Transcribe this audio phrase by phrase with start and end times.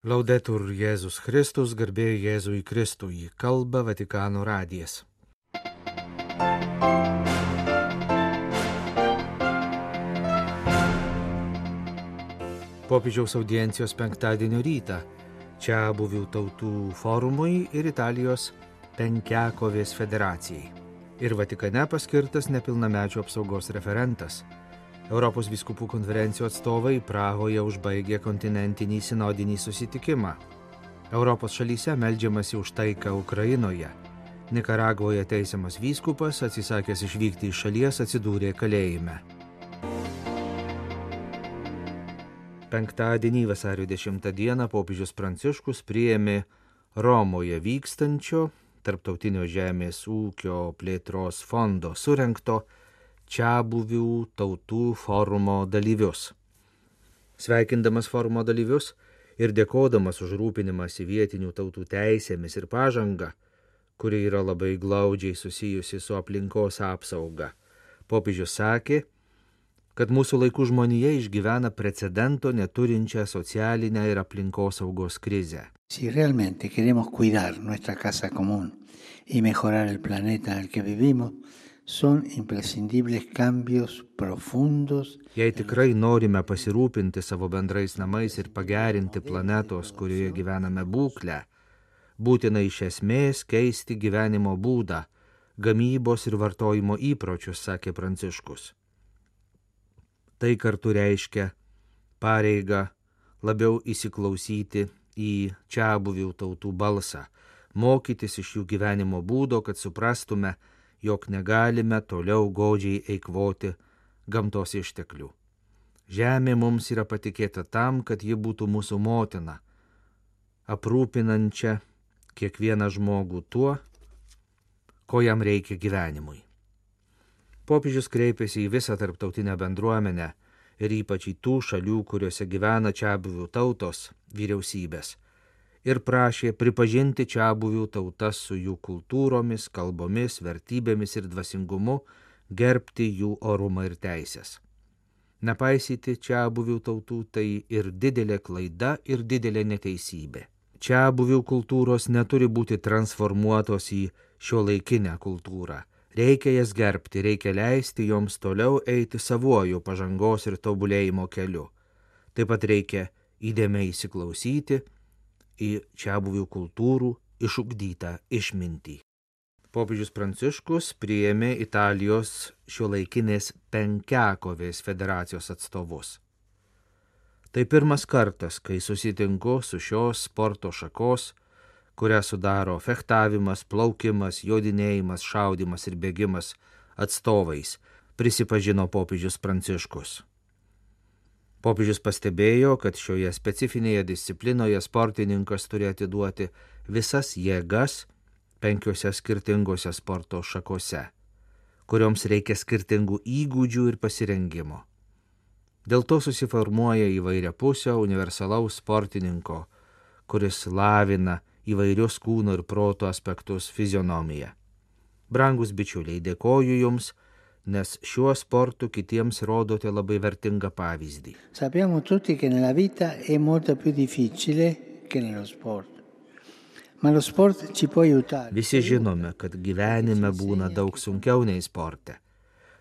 [0.00, 5.02] Laudetur Jėzus Kristus, garbė Jėzui Kristui, kalba Vatikano radijas.
[12.88, 15.02] Popiežiaus audiencijos penktadienio rytą
[15.60, 18.54] čia buvių tautų forumui ir Italijos
[18.96, 20.72] Penkiakovės federacijai.
[21.20, 24.40] Ir Vatikane paskirtas nepilnamečio apsaugos referentas
[25.10, 30.36] Europos viskupų konferencijų atstovai Prahoje užbaigė kontinentinį sinodinį susitikimą.
[31.10, 33.90] Europos šalyse melžiamasi už taiką Ukrainoje.
[34.54, 39.18] Nikaragvoje teisiamas vyskupas, atsisakęs išvykti iš šalies, atsidūrė kalėjime.
[42.70, 46.44] Penktadienį vasario 10 dieną popiežius Pranciškus priėmė
[46.94, 48.52] Romoje vykstančio
[48.86, 52.62] Tarptautinio žemės ūkio plėtros fondo surenkto
[53.30, 56.32] čia buvių tautų forumo dalyvius.
[57.40, 58.92] Sveikindamas forumo dalyvius
[59.38, 63.30] ir dėkodamas už rūpinimąsi vietinių tautų teisėmis ir pažanga,
[64.00, 67.52] kuri yra labai glaudžiai susijusi su aplinkos apsauga,
[68.10, 69.04] popiežius sakė,
[69.94, 75.68] kad mūsų laikų žmonija išgyvena precedento neturinčią socialinę ir aplinkosaugos krizę.
[75.90, 78.72] Si realmente queremos cuidar nuestra casa común
[79.26, 81.32] y mejorar el planeta en el que vivimos,
[85.34, 91.40] Jei tikrai norime pasirūpinti savo bendrais namais ir pagerinti planetos, kurioje gyvename būklę,
[92.14, 95.02] būtina iš esmės keisti gyvenimo būdą,
[95.58, 98.70] gamybos ir vartojimo įpročius, sakė Pranciškus.
[100.38, 101.50] Tai kartu reiškia
[102.22, 102.86] pareigą
[103.42, 104.86] labiau įsiklausyti
[105.18, 105.34] į
[105.66, 107.26] čia buvių tautų balsą,
[107.74, 110.54] mokytis iš jų gyvenimo būdo, kad suprastume,
[111.02, 113.72] jog negalime toliau godžiai eikvoti
[114.28, 115.30] gamtos išteklių.
[116.10, 119.60] Žemė mums yra patikėta tam, kad ji būtų mūsų motina,
[120.66, 121.78] aprūpinančia
[122.34, 123.76] kiekvieną žmogų tuo,
[125.06, 126.42] ko jam reikia gyvenimui.
[127.66, 130.32] Popiežius kreipėsi į visą tarptautinę bendruomenę
[130.82, 135.14] ir ypač į tų šalių, kuriuose gyvena čia buvių tautos vyriausybės
[135.84, 142.00] ir prašė pripažinti čia buvių tautas su jų kultūromis, kalbomis, vertybėmis ir dvasingumu,
[142.50, 144.58] gerbti jų orumą ir teisės.
[145.40, 150.46] Nepaisyti čia buvių tautų tai ir didelė klaida, ir didelė neteisybė.
[150.80, 154.02] Čia buvių kultūros neturi būti transformuotos į
[154.40, 155.82] šio laikinę kultūrą.
[156.16, 161.68] Reikia jas gerbti, reikia leisti joms toliau eiti savuoju pažangos ir tobulėjimo keliu.
[162.34, 163.04] Taip pat reikia
[163.40, 164.80] įdėmiai įsiklausyti
[165.60, 169.00] į čia buvių kultūrų išugdytą išmintį.
[169.70, 176.16] Popiežius Pranciškus priėmė Italijos šiuolaikinės penkiakovės federacijos atstovus.
[177.54, 181.32] Tai pirmas kartas, kai susitinku su šios sporto šakos,
[181.98, 186.54] kurią sudaro fechtavimas, plaukimas, jodinėjimas, šaudimas ir bėgimas
[186.98, 187.76] atstovais,
[188.18, 190.20] prisipažino popiežius Pranciškus.
[191.60, 196.48] Popiežius pastebėjo, kad šioje specifinėje disciplinoje sportininkas turi atiduoti
[196.88, 198.06] visas jėgas
[198.64, 201.02] penkiose skirtingose sporto šakose,
[201.84, 204.80] kurioms reikia skirtingų įgūdžių ir pasirengimo.
[205.84, 209.64] Dėl to susiformuoja įvairia pusio universalaus sportininko,
[210.28, 214.52] kuris lavina įvairius kūno ir proto aspektus fizionomiją.
[215.30, 217.12] Brangus bičiuliai, dėkoju Jums,
[217.66, 221.36] nes šiuo sportu kitiems rodote labai vertingą pavyzdį.
[221.52, 225.88] Sappiamo tutti che nella vita è molto più difficile che nello sport.
[227.00, 228.50] Ma lo sport ci può aiutare.
[228.52, 232.20] Visi žinome, kad gyvenime būna daug sunkiau nei sporte.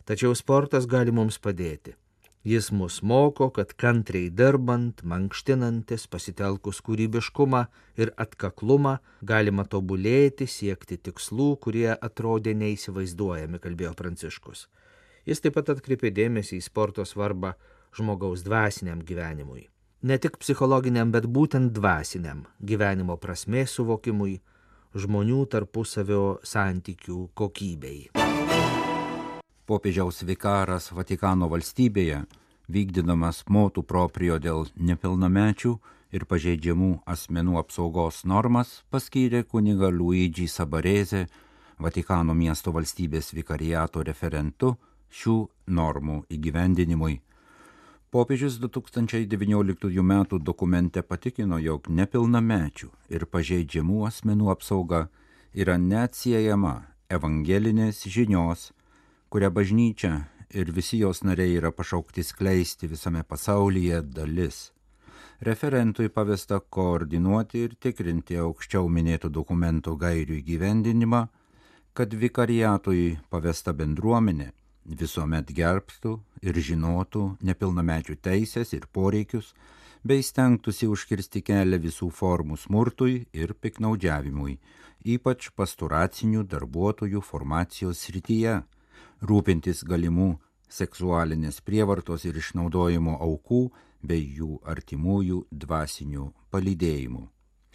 [0.04, 1.96] Tačiau sportas gali mums padėti.
[2.44, 7.66] Jis mus moko, kad kantriai dirbant, mankštinantis, pasitelkus kūrybiškumą
[8.00, 8.94] ir atkaklumą
[9.28, 14.70] galima tobulėti, siekti tikslų, kurie atrodė neįsivaizduojami, kalbėjo Pranciškus.
[15.28, 17.58] Jis taip pat atkreipė dėmesį į sporto svarbą
[17.92, 19.68] žmogaus dvasiniam gyvenimui.
[20.08, 24.38] Ne tik psichologiniam, bet būtent dvasiniam gyvenimo prasmės suvokimui,
[24.96, 28.08] žmonių tarpusavio santykių kokybei
[29.70, 32.24] popiežiaus vikaras Vatikano valstybėje,
[32.74, 35.74] vykdydamas motų proprio dėl nepilnamečių
[36.16, 41.28] ir pažeidžiamų asmenų apsaugos normas, paskyrė kuniga Luigi Sabarezė
[41.80, 44.74] Vatikano miesto valstybės vikariato referentu
[45.14, 45.38] šių
[45.70, 47.20] normų įgyvendinimui.
[48.10, 50.14] Popiežius 2019 m.
[50.42, 55.06] dokumente patikino, jog nepilnamečių ir pažeidžiamų asmenų apsauga
[55.54, 56.76] yra neatsiejama
[57.14, 58.72] evangelinės žinios
[59.30, 60.14] kurią bažnyčia
[60.50, 64.72] ir visi jos nariai yra pašaukti skleisti visame pasaulyje dalis.
[65.42, 71.22] referentui pavesta koordinuoti ir tikrinti aukščiau minėtų dokumentų gairių įgyvendinimą,
[71.94, 74.50] kad vikariatui pavesta bendruomenė
[75.02, 79.54] visuomet gerbtų ir žinotų nepilnamečių teisės ir poreikius,
[80.04, 84.58] bei stengtųsi užkirsti kelią visų formų smurtui ir piknaudžiavimui,
[85.06, 88.62] ypač pasturacinių darbuotojų formacijos srityje,
[89.22, 90.36] rūpintis galimų
[90.70, 93.64] seksualinės prievartos ir išnaudojimo aukų
[94.06, 97.28] bei jų artimųjų dvasinių palydėjimų.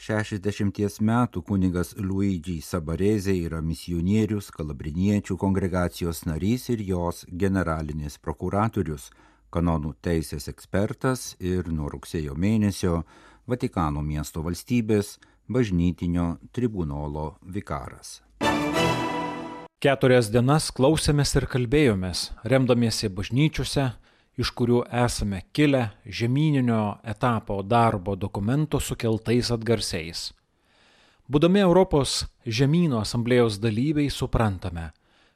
[0.05, 9.11] 60 metų kunigas Luigi Sabarezė yra misionierius, kalabriniečių kongregacijos narys ir jos generalinis prokuratorius,
[9.55, 13.05] kanonų teisės ekspertas ir nuo rugsėjo mėnesio
[13.47, 15.19] Vatikano miesto valstybės
[15.49, 18.23] bažnytinio tribunolo vikaras.
[19.85, 23.83] Keturias dienas klausėmės ir kalbėjomės, remdamiesi bažnyčiose,
[24.41, 30.23] iš kurių esame kilę žemyninio etapo darbo dokumento sukeltais atgarsiais.
[31.29, 32.15] Būdami Europos
[32.49, 34.87] žemynų asamblėjos dalyviai suprantame,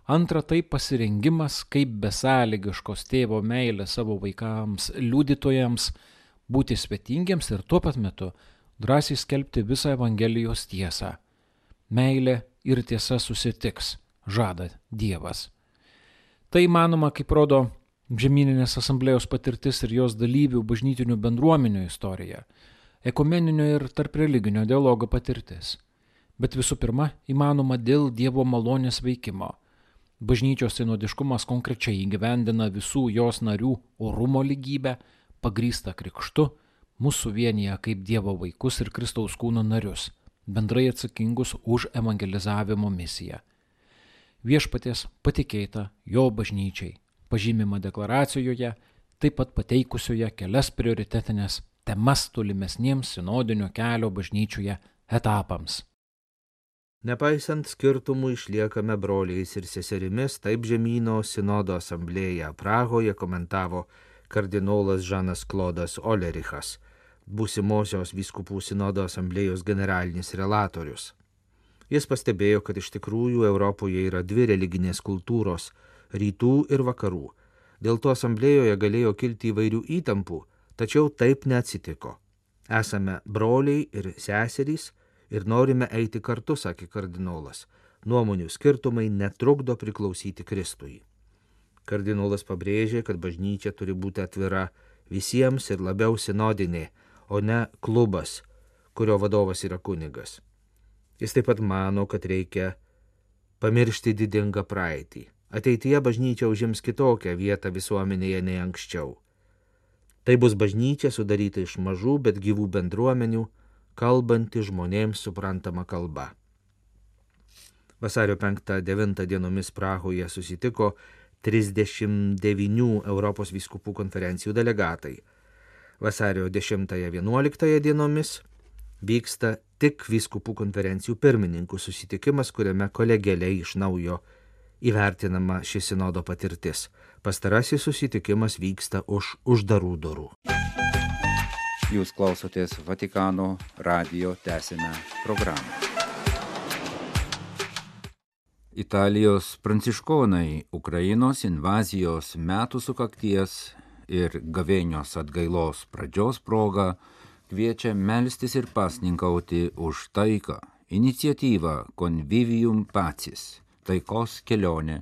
[0.07, 5.91] antra tai pasirengimas kaip besąlygiškos tėvo meilė savo vaikams, liudytojams,
[6.49, 8.33] būti svetingiems ir tuo pat metu
[8.79, 11.17] drąsiai skelbti visą Evangelijos tiesą.
[11.91, 15.50] Meilė ir tiesa susitiks, žada Dievas.
[16.50, 17.67] Tai manoma, kaip rodo
[18.11, 22.45] žemyninės asamblėjos patirtis ir jos dalyvių bažnytinių bendruomenių istorija,
[23.03, 25.76] ekumeninio ir tarp religinio dialogo patirtis.
[26.38, 29.55] Bet visų pirma, įmanoma dėl Dievo malonės veikimo.
[30.21, 34.97] Bažnyčios sinodiškumas konkrečiai įgyvendina visų jos narių orumo lygybę,
[35.47, 36.50] pagrįstą krikštu,
[36.99, 40.11] mūsų vienyje kaip Dievo vaikus ir Kristaus kūno narius,
[40.47, 43.41] bendrai atsakingus už evangelizavimo misiją.
[44.47, 46.97] Viešpatės patikėta jo bažnyčiai,
[47.31, 48.75] pažymima deklaracijoje,
[49.19, 54.79] taip pat pateikusioje kelias prioritetinės temas tolimesniems sinodinio kelio bažnyčioje
[55.19, 55.83] etapams.
[57.07, 63.85] Nepaisant skirtumų išliekame broliais ir seserimis, taip žemynų sinodo asamblėje Prahoje komentavo
[64.28, 66.78] kardinolas Žanas Klodas Olerichas,
[67.26, 71.12] būsimosios vyskupų sinodo asamblėjos generalinis relatorius.
[71.90, 75.71] Jis pastebėjo, kad iš tikrųjų Europoje yra dvi religinės kultūros-
[76.21, 77.30] rytų ir vakarų.
[77.80, 80.45] Dėl to asamblėjoje galėjo kilti įvairių įtampų,
[80.76, 82.16] tačiau taip neatsitiko.
[82.68, 84.92] Esame broliai ir seserys,
[85.30, 87.66] ir norime eiti kartu, sakė kardinolas.
[88.06, 91.02] Nuomonių skirtumai netrukdo priklausyti Kristui.
[91.87, 94.69] Kardinolas pabrėžė, kad bažnyčia turi būti atvira
[95.11, 96.88] visiems ir labiau sinodinė,
[97.31, 98.40] o ne klubas,
[98.95, 100.40] kurio vadovas yra kunigas.
[101.23, 102.75] Jis taip pat mano, kad reikia
[103.62, 105.28] pamiršti didingą praeitį.
[105.57, 109.14] Ateityje bažnyčia užims kitokią vietą visuomenėje nei anksčiau.
[110.26, 113.47] Tai bus bažnyčia sudaryta iš mažų, bet gyvų bendruomenių,
[113.95, 116.33] kalbanti žmonėms suprantama kalba.
[118.02, 120.97] Vasario 5-9 dienomis Prahoje susitiko
[121.45, 125.16] 39 Europos vyskupų konferencijų delegatai.
[126.00, 128.40] Vasario 10-11 dienomis
[129.02, 134.21] vyksta tik vyskupų konferencijų pirmininkų susitikimas, kuriame kolegėliai iš naujo
[134.81, 136.88] įvertinama ši sinodo patirtis.
[137.23, 140.28] Pastarasis susitikimas vyksta už uždarų durų.
[141.95, 144.90] Jūs klausotės Vatikano radio tęsinę
[145.25, 145.86] programą.
[148.76, 153.54] Italijos pranciškonai Ukrainos invazijos metų sukakties
[154.04, 156.85] ir gavėnios atgailos pradžios proga
[157.49, 160.59] kviečia melstis ir pasninkauti už taiką.
[160.92, 165.00] Iniciatyva Convivium Pacis- taikos kelionė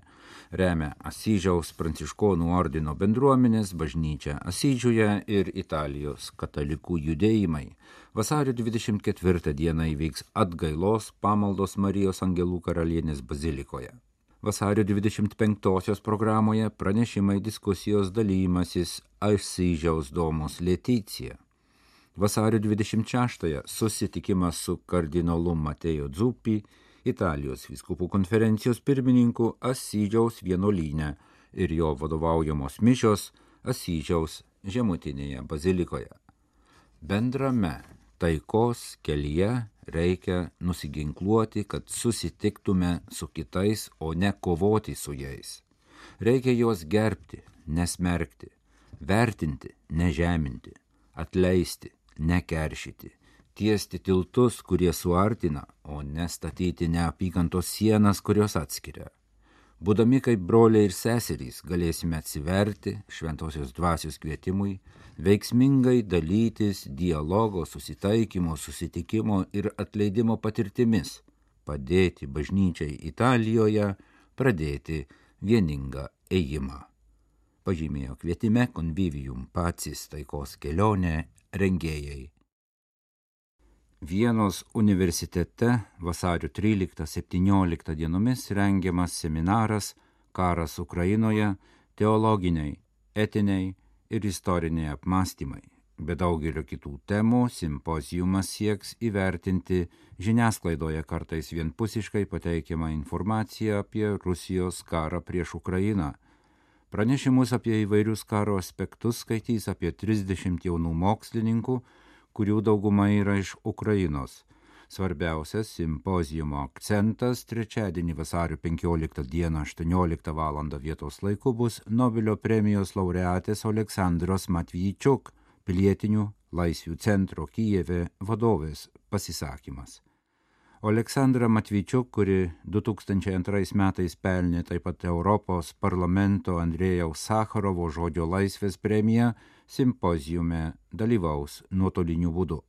[0.55, 7.67] remia Asyžiaus pranciškonų ordino bendruomenės, bažnyčia Asyžiuje ir Italijos katalikų judėjimai.
[8.15, 13.91] Vasario 24 dieną įvyks atgailos pamaldos Marijos Angelų karalienės bazilikoje.
[14.45, 21.39] Vasario 25-osios programoje pranešimai diskusijos dalymasis Asyžiaus domos Leticija.
[22.17, 26.63] Vasario 26-ąją susitikimas su kardinolu Matejo Dzupi
[27.05, 31.11] Italijos viskupų konferencijos pirmininku Asyžiaus vienolyne
[31.53, 33.27] ir jo vadovaujamos mišios
[33.63, 36.09] Asyžiaus žemutinėje bazilikoje.
[37.05, 37.75] Bendrame
[38.19, 39.51] taikos kelyje
[39.85, 45.59] reikia nusiginkluoti, kad susitiktume su kitais, o ne kovoti su jais.
[46.21, 48.49] Reikia juos gerbti, nesmerkti,
[49.01, 50.73] vertinti, nežeminti,
[51.21, 53.13] atleisti, nekeršyti
[53.55, 59.11] tiesti tiltus, kurie suartina, o nestatyti neapykantos sienas, kurios atskiria.
[59.85, 64.79] Būdami kaip broliai ir seserys galėsime atsiverti šventosios dvasios kvietimui,
[65.19, 71.19] veiksmingai dalytis dialogo, susitaikymo, susitikimo ir atleidimo patirtimis,
[71.69, 73.93] padėti bažnyčiai Italijoje
[74.37, 75.05] pradėti
[75.43, 76.81] vieningą ėjimą.
[77.65, 81.17] Pažymėjo kvietime Convivium Pacis taikos kelionė
[81.53, 82.34] rengėjai.
[84.07, 89.97] Vienos universitete vasario 13-17 dienomis rengiamas seminaras
[90.33, 91.55] Karas Ukrainoje-
[91.97, 92.77] teologiniai,
[93.15, 93.75] etiniai
[94.11, 95.63] ir istoriniai apmąstymai.
[95.99, 105.21] Be daugelio kitų temų simpozijumas sieks įvertinti žiniasklaidoje kartais vienpusiškai pateikiamą informaciją apie Rusijos karą
[105.21, 106.13] prieš Ukrainą.
[106.91, 111.83] Pranešimus apie įvairius karo aspektus skaitys apie 30 jaunų mokslininkų,
[112.35, 114.43] kurių dauguma yra iš Ukrainos.
[114.95, 120.61] Svarbiausias simpozijumo akcentas trečiadienį vasario 15 dieną 18 val.
[120.81, 125.33] vietos laiku bus Nobelio premijos laureatės Aleksandros Matvyčiuk,
[125.65, 130.03] pilietinių laisvių centro Kijeve vadovės pasisakymas.
[130.85, 139.33] Aleksandra Matvyčiuk, kuri 2002 metais pelnė taip pat Europos parlamento Andrėjaus Sakharovo žodžio laisvės premiją,
[139.67, 142.61] simpozijume dalyvaus nuotoliniu būdu.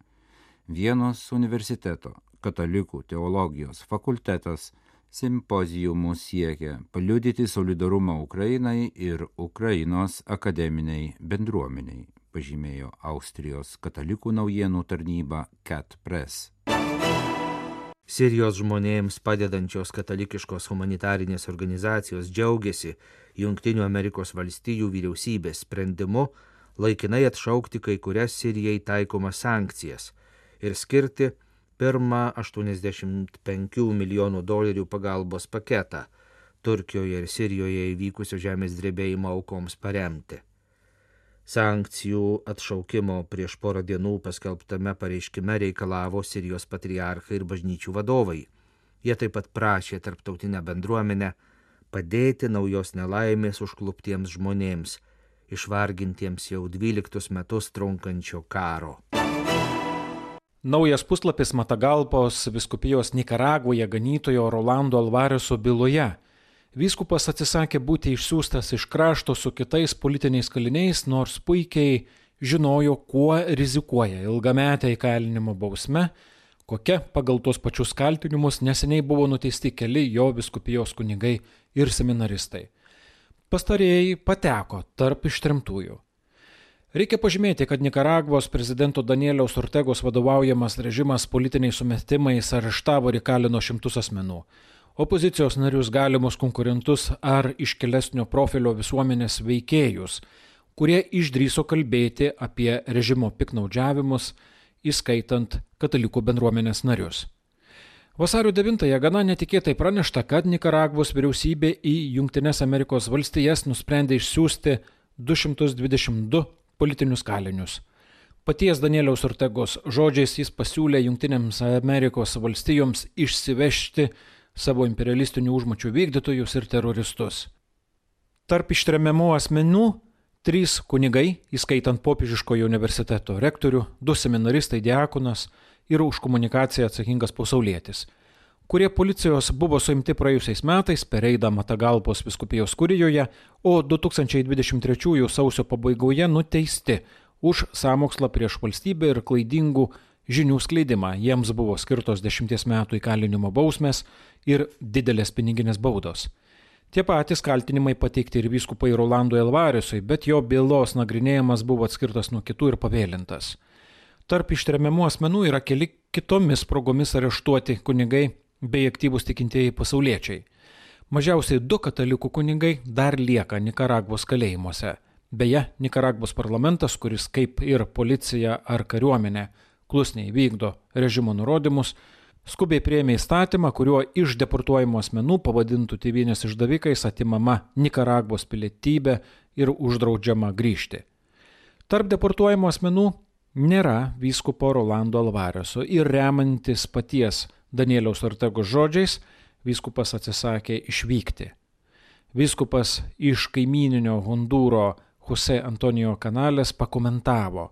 [0.68, 4.72] Vienos universiteto katalikų teologijos fakultetas
[5.16, 15.98] simpozijumų siekia paliudyti solidarumą Ukrainai ir Ukrainos akademiniai bendruomeniai, pažymėjo Austrijos katalikų naujienų tarnyba Cat
[16.04, 16.52] Press.
[18.06, 22.92] Sirijos žmonėms padedančios katalikiškos humanitarinės organizacijos džiaugiasi
[23.42, 26.28] Junktinių Amerikos valstijų vyriausybės sprendimu
[26.78, 30.12] laikinai atšaukti kai kurias Sirijai taikomas sankcijas
[30.62, 31.32] ir skirti
[31.80, 36.06] pirmą 85 milijonų dolerių pagalbos paketą
[36.66, 40.40] Turkijoje ir Sirijoje įvykusio žemės drebėjimo aukoms paremti.
[41.46, 48.40] Sankcijų atšaukimo prieš porą dienų paskelbtame pareiškime reikalavo Sirijos patriarchai ir bažnyčių vadovai.
[49.06, 51.36] Jie taip pat prašė tarptautinę bendruomenę
[51.94, 54.98] padėti naujos nelaimės užkluptiems žmonėms,
[55.52, 58.98] išvargintiems jau 12 metus trunkančio karo.
[60.64, 66.16] Naujas puslapis Matagalpos viskupijos Nikaragvoje ganytojo Rolando Alvareso byloje
[66.76, 72.02] Vyskupas atsisakė būti išsiųstas iš krašto su kitais politiniais kaliniais, nors puikiai
[72.44, 76.10] žinojo, kuo rizikuoja ilgametę įkalinimo bausme,
[76.68, 81.38] kokia pagal tuos pačius kaltinimus neseniai buvo nuteisti keli jo viskupijos kunigai
[81.80, 82.66] ir seminaristai.
[83.50, 86.00] Pastarėjai pateko tarp ištrimtųjų.
[86.96, 94.00] Reikia pažymėti, kad Nikaragvos prezidento Danieliaus Ortegos vadovaujamas režimas politiniais sumetimais areštavo ir įkalino šimtus
[94.00, 94.46] asmenų
[94.96, 100.22] opozicijos narius galimus konkurentus ar iškilesnio profilio visuomenės veikėjus,
[100.76, 104.34] kurie išdryso kalbėti apie režimo piknaudžiavimus,
[104.84, 107.26] įskaitant katalikų bendruomenės narius.
[108.16, 114.78] Vasario 9-ąją gana netikėtai pranešta, kad Nikaragvos vyriausybė į Junktinės Amerikos valstijas nusprendė išsiųsti
[115.20, 116.46] 222
[116.80, 117.82] politinius kalinius.
[118.48, 124.08] Paties Danieliaus Ortegos žodžiais jis pasiūlė Junktinėms Amerikos valstijoms išsivežti
[124.56, 127.50] savo imperialistinių užmačių vykdytojus ir teroristus.
[128.48, 129.86] Tarp ištremiamų asmenų
[130.48, 135.50] trys kunigai, įskaitant popiežiškojo universiteto rektorių, du seminaristai diakonas
[135.90, 138.06] ir už komunikaciją atsakingas pasaulietis,
[138.68, 143.28] kurie policijos buvo suimti praėjusiais metais per eidą Matagalpos viskupijos kurijoje,
[143.64, 147.00] o 2023 sausio pabaigoje nuteisti
[147.42, 149.90] už samokslą prieš valstybę ir klaidingų
[150.30, 151.14] žinių skleidimą.
[151.22, 154.04] Jiems buvo skirtos dešimties metų įkalinimo bausmės
[154.50, 156.30] ir didelės piniginės baudos.
[156.94, 162.42] Tie patys kaltinimai pateikti ir vyskupai Rolandui Elvarisui, bet jo bylos nagrinėjimas buvo atskirtas nuo
[162.46, 163.56] kitų ir pavėlintas.
[164.26, 168.24] Tarp ištremiamų asmenų yra keli kitomis progomis areštuoti kunigai
[168.62, 170.40] bei aktyvūs tikintieji pasauliečiai.
[171.14, 174.96] Mažiausiai du katalikų kunigai dar lieka Nikaragvos kalėjimuose.
[175.30, 179.44] Beje, Nikaragvos parlamentas, kuris kaip ir policija ar kariuomenė
[179.86, 181.94] klusniai vykdo režimo nurodymus,
[182.50, 189.20] skubiai prieėmė įstatymą, kuriuo iš deportuojamų asmenų pavadintų tėvynės išdavikais atimama Nikaragvos pilietybė
[189.62, 191.04] ir uždraudžiama grįžti.
[191.86, 193.06] Tarp deportuojamų asmenų
[193.56, 199.20] nėra vyskupo Rolando Alvareso ir remantis paties Danieliaus Ortegos žodžiais,
[199.66, 201.50] vyskupas atsisakė išvykti.
[202.36, 204.94] Vyskupas iš kaimininio Hondūro
[205.30, 207.72] Jose Antonijo kanalės pakomentavo,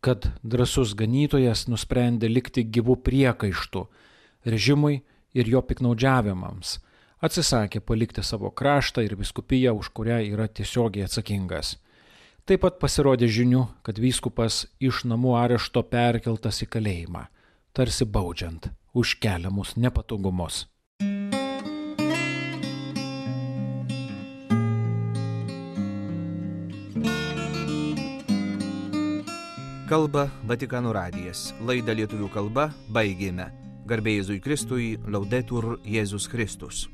[0.00, 3.86] kad drasus ganytojas nusprendė likti gyvų priekaištų
[4.44, 5.02] režimui
[5.36, 6.78] ir jo piknaudžiavimams,
[7.22, 11.76] atsisakė palikti savo kraštą ir viskupiją, už kurią yra tiesiogiai atsakingas.
[12.48, 17.26] Taip pat pasirodė žinių, kad vyskupas iš namų arešto perkeltas į kalėjimą,
[17.76, 20.64] tarsi baudžiant už keliamus nepatogumus.
[29.90, 31.48] Kalba Vatikano radijas.
[31.66, 33.48] Laidą lietuvių kalba baigėme.
[33.90, 36.84] Garbėjai Jėzui Kristui, laudetur Jėzus Kristus.